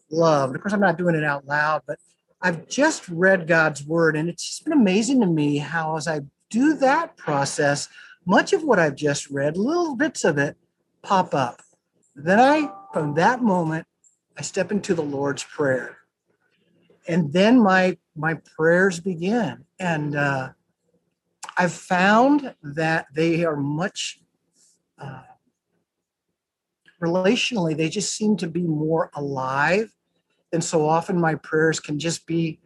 [0.09, 0.53] love.
[0.53, 1.99] of course, I'm not doing it out loud, but
[2.41, 6.21] I've just read God's word, and it's just been amazing to me how, as I
[6.49, 7.87] do that process,
[8.25, 10.57] much of what I've just read, little bits of it
[11.03, 11.61] pop up.
[12.15, 13.85] Then I, from that moment,
[14.35, 15.97] I step into the Lord's Prayer.
[17.07, 19.63] And then my my prayers begin.
[19.79, 20.49] And uh,
[21.55, 24.19] I've found that they are much
[24.97, 25.21] uh,
[27.01, 29.93] relationally, they just seem to be more alive.
[30.53, 32.59] And so often my prayers can just be,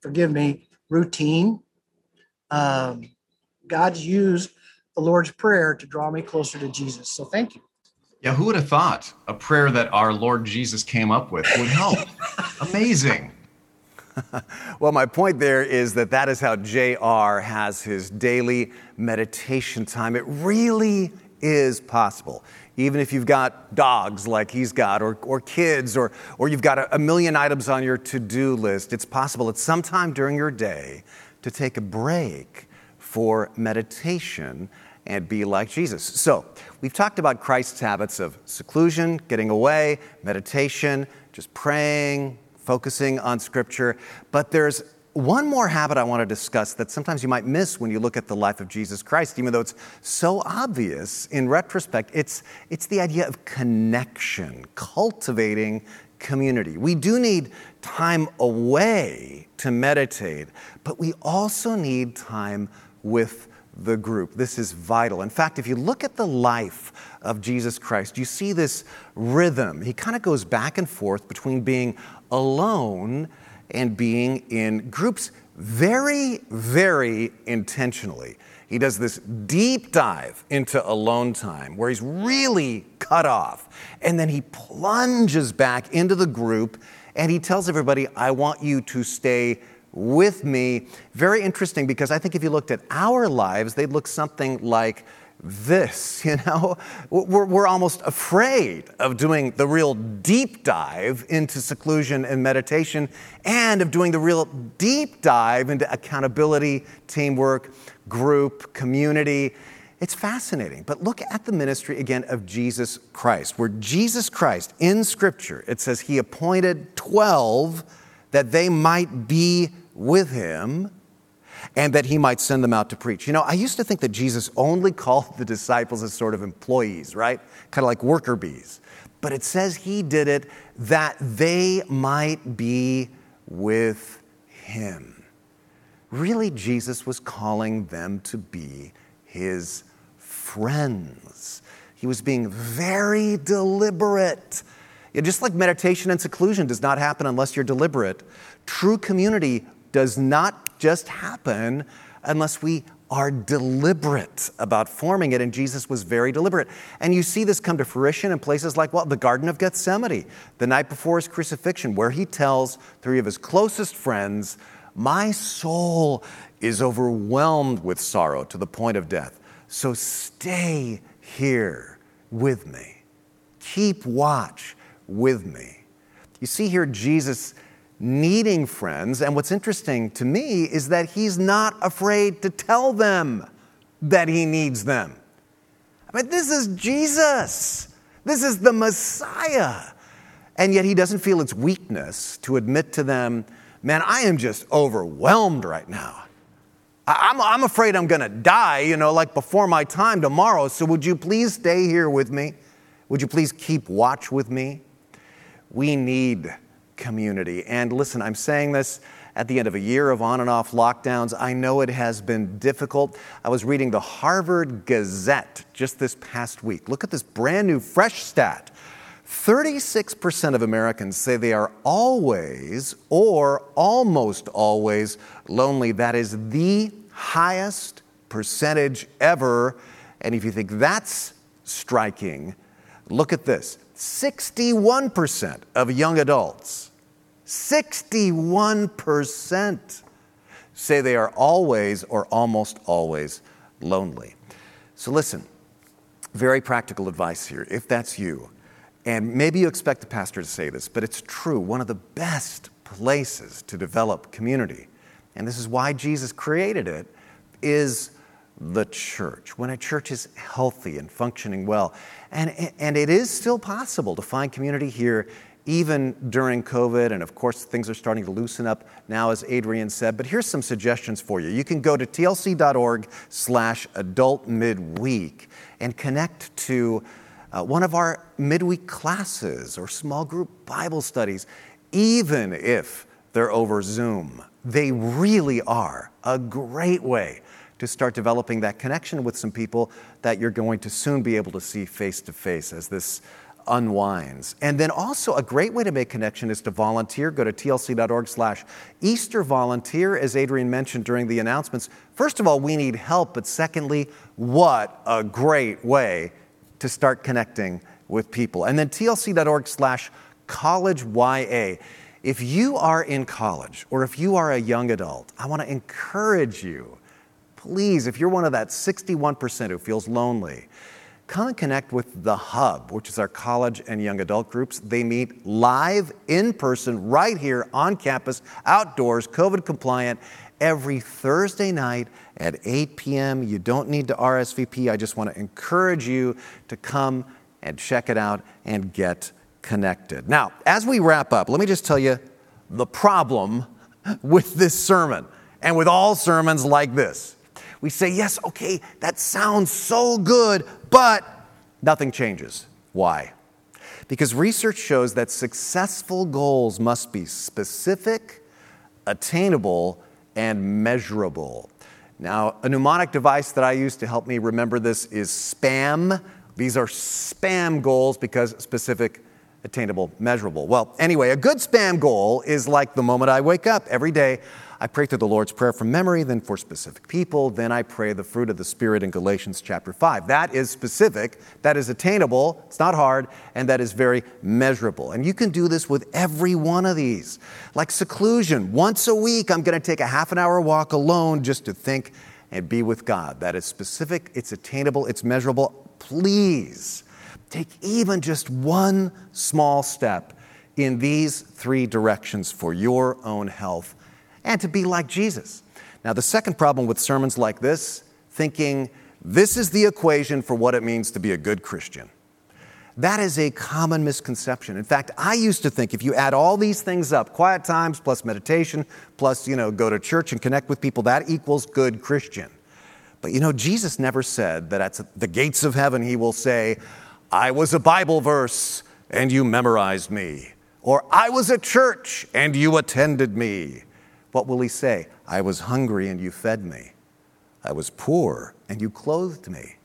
[0.00, 1.60] forgive me, routine
[2.50, 3.08] um,
[3.66, 4.50] God's used
[4.94, 7.10] the Lord's Prayer to draw me closer to Jesus.
[7.10, 7.62] So thank you.
[8.22, 11.68] Yeah, who would have thought a prayer that our Lord Jesus came up with would
[11.68, 11.98] help?
[12.60, 13.30] Amazing.
[14.80, 20.16] well, my point there is that that is how JR has his daily meditation time.
[20.16, 22.42] It really is possible.
[22.76, 26.78] Even if you've got dogs like he's got, or, or kids, or, or you've got
[26.78, 30.36] a, a million items on your to do list, it's possible at some time during
[30.36, 31.02] your day
[31.42, 34.68] to take a break for meditation
[35.06, 36.02] and be like Jesus.
[36.02, 36.44] So,
[36.80, 43.96] we've talked about Christ's habits of seclusion, getting away, meditation, just praying, focusing on Scripture.
[44.32, 44.82] But there's
[45.16, 48.18] one more habit I want to discuss that sometimes you might miss when you look
[48.18, 52.10] at the life of Jesus Christ, even though it's so obvious in retrospect.
[52.12, 55.82] It's, it's the idea of connection, cultivating
[56.18, 56.76] community.
[56.76, 60.48] We do need time away to meditate,
[60.84, 62.68] but we also need time
[63.02, 63.48] with
[63.78, 64.34] the group.
[64.34, 65.22] This is vital.
[65.22, 69.80] In fact, if you look at the life of Jesus Christ, you see this rhythm.
[69.80, 71.96] He kind of goes back and forth between being
[72.30, 73.28] alone
[73.70, 78.36] and being in groups very, very intentionally.
[78.68, 83.68] He does this deep dive into alone time where he's really cut off.
[84.02, 86.82] And then he plunges back into the group
[87.14, 89.60] and he tells everybody, I want you to stay
[89.92, 90.88] with me.
[91.14, 95.04] Very interesting because I think if you looked at our lives, they'd look something like
[95.42, 96.76] this, you know?
[97.10, 103.08] We're, we're almost afraid of doing the real deep dive into seclusion and meditation
[103.44, 104.46] and of doing the real
[104.78, 107.72] deep dive into accountability, teamwork,
[108.08, 109.54] group, community.
[110.00, 110.82] It's fascinating.
[110.82, 115.80] But look at the ministry again of Jesus Christ, where Jesus Christ in Scripture, it
[115.80, 117.84] says he appointed 12
[118.32, 120.90] that they might be with him
[121.74, 123.26] and that he might send them out to preach.
[123.26, 126.42] You know, I used to think that Jesus only called the disciples as sort of
[126.42, 127.40] employees, right?
[127.70, 128.80] Kind of like worker bees.
[129.20, 133.08] But it says he did it that they might be
[133.48, 135.24] with him.
[136.10, 138.92] Really, Jesus was calling them to be
[139.24, 139.84] his
[140.16, 141.62] friends.
[141.94, 144.62] He was being very deliberate.
[145.14, 148.22] just like meditation and seclusion does not happen unless you're deliberate,
[148.66, 151.84] true community does not just happen
[152.22, 156.68] unless we are deliberate about forming it, and Jesus was very deliberate.
[157.00, 160.26] And you see this come to fruition in places like, well, the Garden of Gethsemane,
[160.58, 164.58] the night before his crucifixion, where he tells three of his closest friends,
[164.94, 166.24] My soul
[166.60, 169.38] is overwhelmed with sorrow to the point of death.
[169.68, 171.98] So stay here
[172.30, 173.02] with me.
[173.60, 175.84] Keep watch with me.
[176.40, 177.54] You see here Jesus
[177.98, 179.22] needing friends.
[179.22, 183.46] And what's interesting to me is that he's not afraid to tell them
[184.02, 185.14] that he needs them.
[186.12, 187.88] I mean, this is Jesus,
[188.24, 189.92] this is the Messiah.
[190.56, 193.44] And yet he doesn't feel it's weakness to admit to them,
[193.82, 196.24] man, I am just overwhelmed right now.
[197.06, 200.68] I'm, I'm afraid I'm to die, you know, like before my time tomorrow.
[200.68, 202.54] So would you please stay here with me?
[203.08, 204.80] Would you please keep watch with me?
[205.70, 206.52] We need
[206.96, 207.64] community.
[207.64, 209.00] And listen, I'm saying this
[209.36, 211.34] at the end of a year of on and off lockdowns.
[211.38, 213.18] I know it has been difficult.
[213.44, 216.88] I was reading the Harvard Gazette just this past week.
[216.88, 218.70] Look at this brand new, fresh stat.
[219.28, 225.92] 36% of Americans say they are always or almost always lonely.
[225.92, 229.76] That is the highest percentage ever.
[230.20, 232.54] And if you think that's striking,
[233.08, 236.90] look at this 61% of young adults,
[237.46, 240.02] 61%
[240.74, 243.40] say they are always or almost always
[243.80, 244.34] lonely.
[244.94, 245.42] So, listen,
[246.34, 247.66] very practical advice here.
[247.70, 248.50] If that's you,
[249.06, 251.94] and maybe you expect the pastor to say this, but it's true, one of the
[251.94, 254.88] best places to develop community,
[255.34, 257.06] and this is why Jesus created it,
[257.62, 258.10] is
[258.60, 261.94] the church, when a church is healthy and functioning well.
[262.30, 265.28] And, and it is still possible to find community here
[265.66, 267.10] even during COVID.
[267.10, 270.16] And of course, things are starting to loosen up now, as Adrian said.
[270.16, 271.48] But here's some suggestions for you.
[271.48, 275.48] You can go to tlc.org slash adult midweek
[275.80, 277.02] and connect to
[277.52, 281.46] uh, one of our midweek classes or small group Bible studies,
[281.92, 284.42] even if they're over Zoom.
[284.64, 287.42] They really are a great way
[287.78, 289.90] to start developing that connection with some people
[290.22, 293.20] that you're going to soon be able to see face to face as this
[293.68, 294.54] unwinds.
[294.62, 297.30] And then also a great way to make connection is to volunteer.
[297.30, 298.64] Go to tlc.org slash
[299.00, 301.88] Easter volunteer, as Adrian mentioned during the announcements.
[302.14, 306.32] First of all, we need help, but secondly, what a great way
[306.78, 308.64] to start connecting with people.
[308.64, 310.10] And then tlc.org slash
[310.46, 311.76] college YA.
[312.22, 315.70] If you are in college or if you are a young adult, I want to
[315.70, 316.98] encourage you
[317.66, 320.68] please, if you're one of that 61% who feels lonely,
[321.26, 324.78] come and connect with The Hub, which is our college and young adult groups.
[324.78, 330.20] They meet live in person right here on campus, outdoors, COVID compliant,
[330.60, 333.42] every Thursday night at 8 p.m.
[333.42, 334.90] You don't need to RSVP.
[334.90, 336.36] I just want to encourage you
[336.68, 337.24] to come
[337.62, 340.28] and check it out and get connected.
[340.28, 342.20] Now, as we wrap up, let me just tell you
[342.70, 343.66] the problem
[344.22, 345.26] with this sermon
[345.62, 347.35] and with all sermons like this
[347.86, 351.24] we say, yes, okay, that sounds so good, but
[351.82, 352.66] nothing changes.
[352.92, 353.32] Why?
[354.08, 358.42] Because research shows that successful goals must be specific,
[359.06, 360.02] attainable,
[360.34, 361.70] and measurable.
[362.18, 366.18] Now, a mnemonic device that I use to help me remember this is SPAM.
[366.56, 369.24] These are SPAM goals because specific,
[369.62, 370.66] attainable, measurable.
[370.66, 374.40] Well, anyway, a good SPAM goal is like the moment I wake up every day.
[374.78, 377.48] I pray through the Lord's Prayer from memory, then for specific people.
[377.48, 380.26] Then I pray the fruit of the Spirit in Galatians chapter 5.
[380.26, 385.12] That is specific, that is attainable, it's not hard, and that is very measurable.
[385.12, 387.38] And you can do this with every one of these.
[387.74, 391.42] Like seclusion, once a week, I'm going to take a half an hour walk alone
[391.42, 392.12] just to think
[392.50, 393.40] and be with God.
[393.40, 395.90] That is specific, it's attainable, it's measurable.
[395.98, 397.02] Please
[397.48, 400.34] take even just one small step
[400.76, 403.94] in these three directions for your own health
[404.46, 405.62] and to be like Jesus.
[406.04, 408.88] Now, the second problem with sermons like this, thinking
[409.22, 412.08] this is the equation for what it means to be a good Christian.
[412.96, 414.78] That is a common misconception.
[414.78, 418.00] In fact, I used to think if you add all these things up, quiet times
[418.00, 418.86] plus meditation,
[419.18, 422.50] plus, you know, go to church and connect with people, that equals good Christian.
[423.20, 426.78] But you know, Jesus never said that at the gates of heaven he will say,
[427.30, 430.52] I was a Bible verse and you memorized me.
[430.80, 433.82] Or I was a church and you attended me.
[434.36, 435.06] What will he say?
[435.26, 436.92] I was hungry and you fed me.
[437.64, 439.76] I was poor and you clothed me.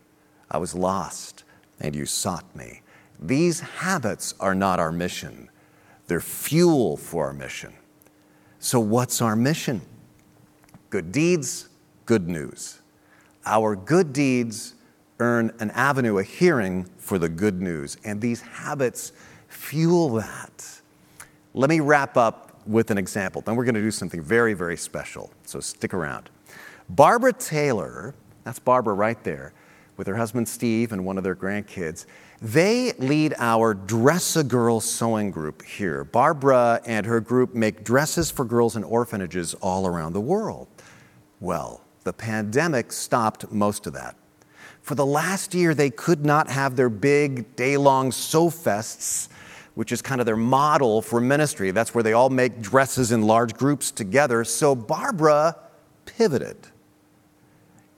[0.52, 1.46] I was lost
[1.80, 2.82] and you sought me.
[3.18, 5.48] These habits are not our mission,
[6.08, 7.72] they're fuel for our mission.
[8.60, 9.80] So, what's our mission?
[10.90, 11.70] Good deeds,
[12.06, 12.82] good news.
[13.46, 14.74] Our good deeds
[15.20, 19.14] earn an avenue, a hearing for the good news, and these habits
[19.48, 20.82] fuel that.
[21.54, 23.42] Let me wrap up with an example.
[23.42, 25.32] Then we're going to do something very, very special.
[25.44, 26.30] So stick around.
[26.90, 29.54] Barbara Taylor, that's Barbara right there,
[29.98, 32.06] with her husband Steve and one of their grandkids,
[32.42, 36.04] they lead our Dress a Girl sewing group here.
[36.04, 40.68] Barbara and her group make dresses for girls in orphanages all around the world.
[41.40, 44.16] Well, the pandemic stopped most of that.
[44.82, 49.30] For the last year, they could not have their big day long sew fests
[49.76, 51.72] which is kind of their model for ministry.
[51.72, 54.44] That's where they all make dresses in large groups together.
[54.44, 55.56] So Barbara
[56.06, 56.58] pivoted.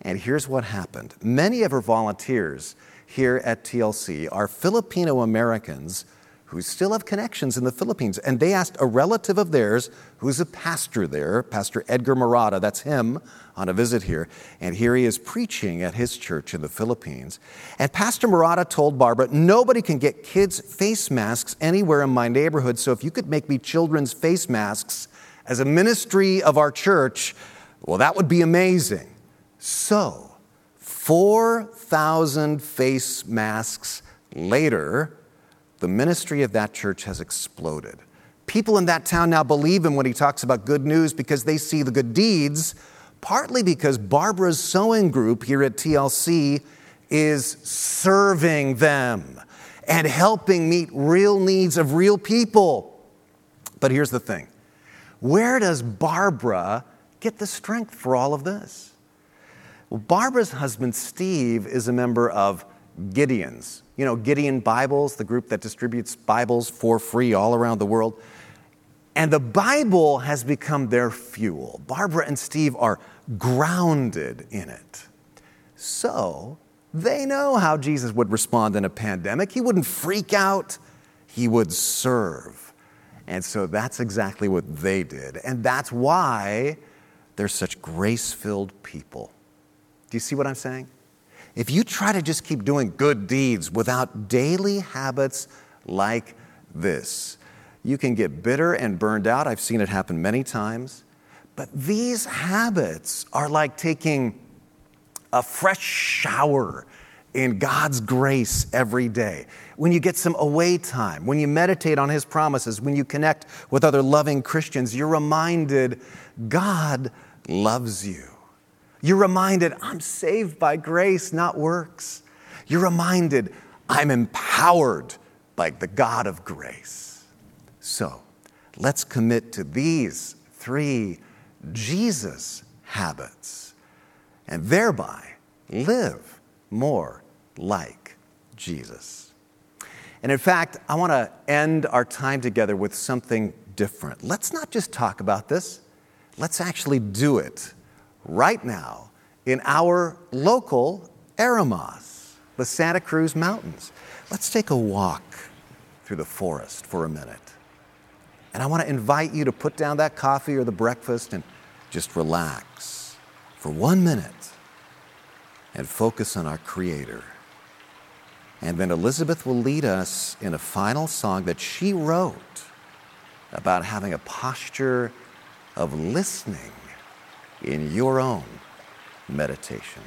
[0.01, 6.05] And here's what happened many of her volunteers here at TLC are Filipino Americans
[6.53, 8.17] who still have connections in the Philippines.
[8.19, 12.81] And they asked a relative of theirs who's a pastor there, Pastor Edgar Murata, that's
[12.81, 13.19] him
[13.55, 14.29] on a visit here.
[14.61, 17.39] And here he is preaching at his church in the Philippines.
[17.79, 22.79] And Pastor Murata told Barbara, Nobody can get kids' face masks anywhere in my neighborhood.
[22.79, 25.07] So if you could make me children's face masks
[25.45, 27.35] as a ministry of our church,
[27.81, 29.09] well, that would be amazing.
[29.57, 30.31] So,
[30.77, 34.03] 4,000 face masks
[34.35, 35.17] later,
[35.83, 37.99] the ministry of that church has exploded.
[38.45, 41.57] People in that town now believe him when he talks about good news because they
[41.57, 42.73] see the good deeds,
[43.19, 46.63] partly because Barbara's sewing group here at TLC
[47.09, 49.41] is serving them
[49.85, 53.05] and helping meet real needs of real people.
[53.81, 54.47] But here's the thing
[55.19, 56.85] where does Barbara
[57.19, 58.93] get the strength for all of this?
[59.89, 62.63] Well, Barbara's husband, Steve, is a member of
[63.13, 67.85] Gideon's you know, Gideon Bibles, the group that distributes Bibles for free all around the
[67.85, 68.19] world.
[69.15, 71.81] And the Bible has become their fuel.
[71.85, 72.99] Barbara and Steve are
[73.37, 75.05] grounded in it.
[75.75, 76.57] So
[76.93, 79.51] they know how Jesus would respond in a pandemic.
[79.51, 80.79] He wouldn't freak out,
[81.27, 82.73] he would serve.
[83.27, 85.37] And so that's exactly what they did.
[85.37, 86.77] And that's why
[87.35, 89.31] they're such grace filled people.
[90.09, 90.87] Do you see what I'm saying?
[91.55, 95.47] If you try to just keep doing good deeds without daily habits
[95.85, 96.35] like
[96.73, 97.37] this,
[97.83, 99.45] you can get bitter and burned out.
[99.45, 101.03] I've seen it happen many times.
[101.55, 104.39] But these habits are like taking
[105.31, 106.87] a fresh shower
[107.33, 109.45] in God's grace every day.
[109.75, 113.45] When you get some away time, when you meditate on His promises, when you connect
[113.69, 116.01] with other loving Christians, you're reminded
[116.47, 117.11] God
[117.47, 118.32] loves you.
[119.03, 122.23] You're reminded, I'm saved by grace, not works.
[122.67, 123.53] You're reminded,
[123.89, 125.15] I'm empowered
[125.57, 127.25] by the God of grace.
[127.81, 128.21] So
[128.77, 131.19] let's commit to these three
[131.73, 133.73] Jesus habits
[134.47, 135.33] and thereby
[135.69, 136.39] live
[136.71, 137.23] more
[137.57, 138.15] like
[138.55, 139.33] Jesus.
[140.23, 144.23] And in fact, I want to end our time together with something different.
[144.23, 145.81] Let's not just talk about this,
[146.37, 147.73] let's actually do it
[148.25, 149.09] right now
[149.45, 153.91] in our local Eremos, the Santa Cruz Mountains.
[154.31, 155.23] Let's take a walk
[156.05, 157.39] through the forest for a minute.
[158.53, 161.43] And I want to invite you to put down that coffee or the breakfast and
[161.89, 163.15] just relax
[163.57, 164.51] for one minute
[165.73, 167.23] and focus on our Creator.
[168.61, 172.63] And then Elizabeth will lead us in a final song that she wrote
[173.51, 175.11] about having a posture
[175.75, 176.71] of listening
[177.63, 178.43] in your own
[179.29, 180.03] meditation.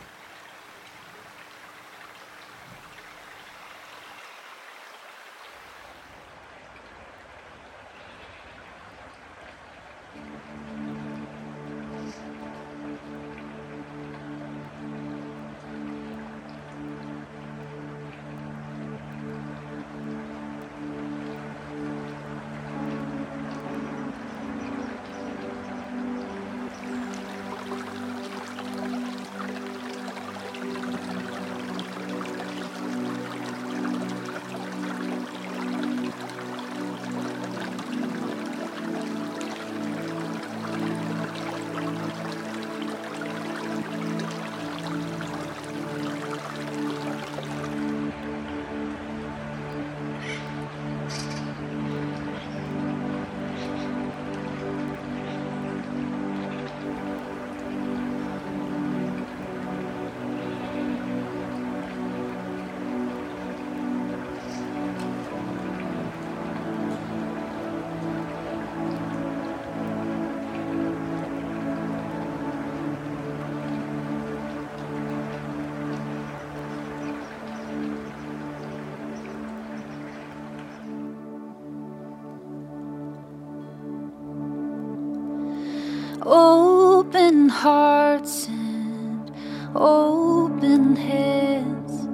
[87.49, 89.31] hearts and
[89.75, 92.07] open heads,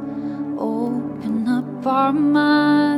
[0.59, 2.91] open up our minds.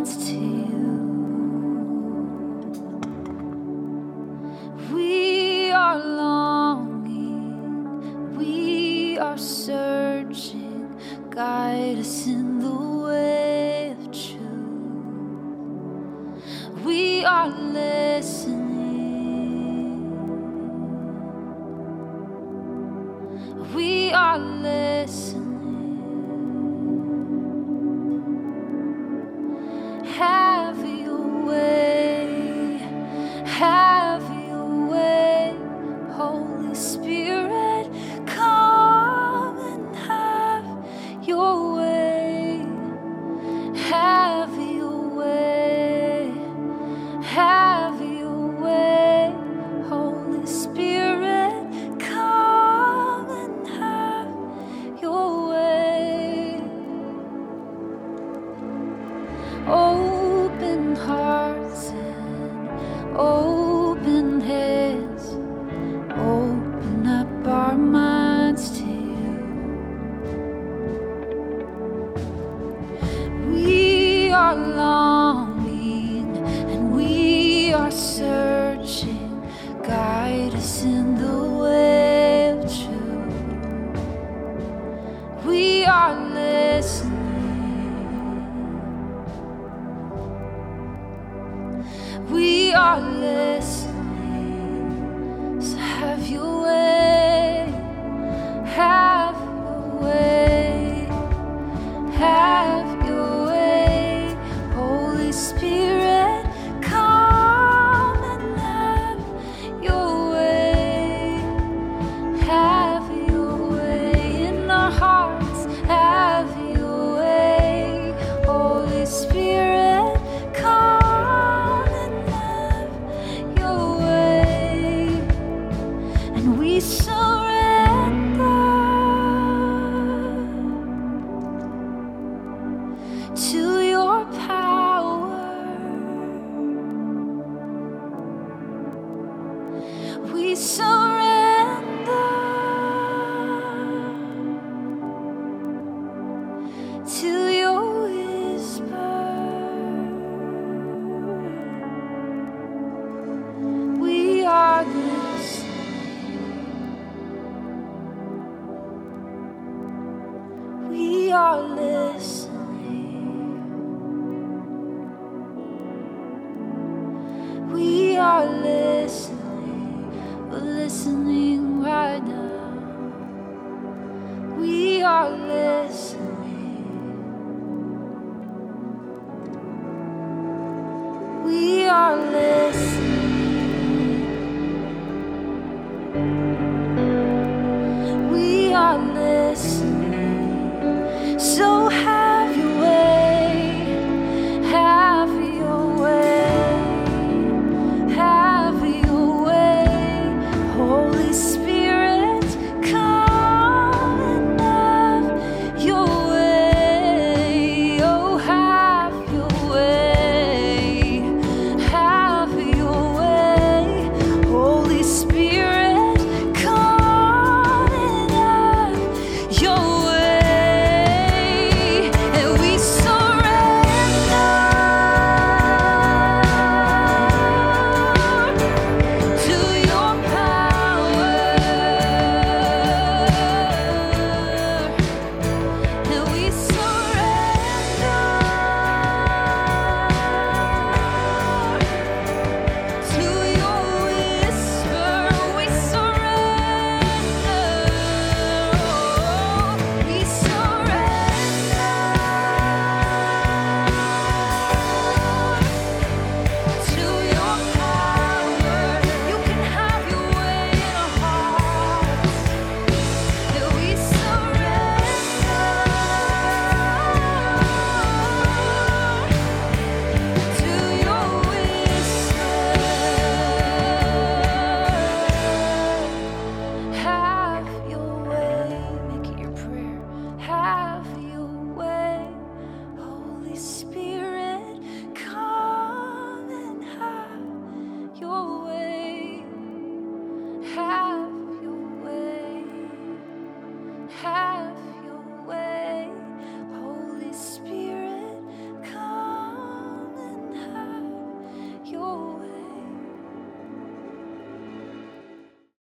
[133.35, 133.84] to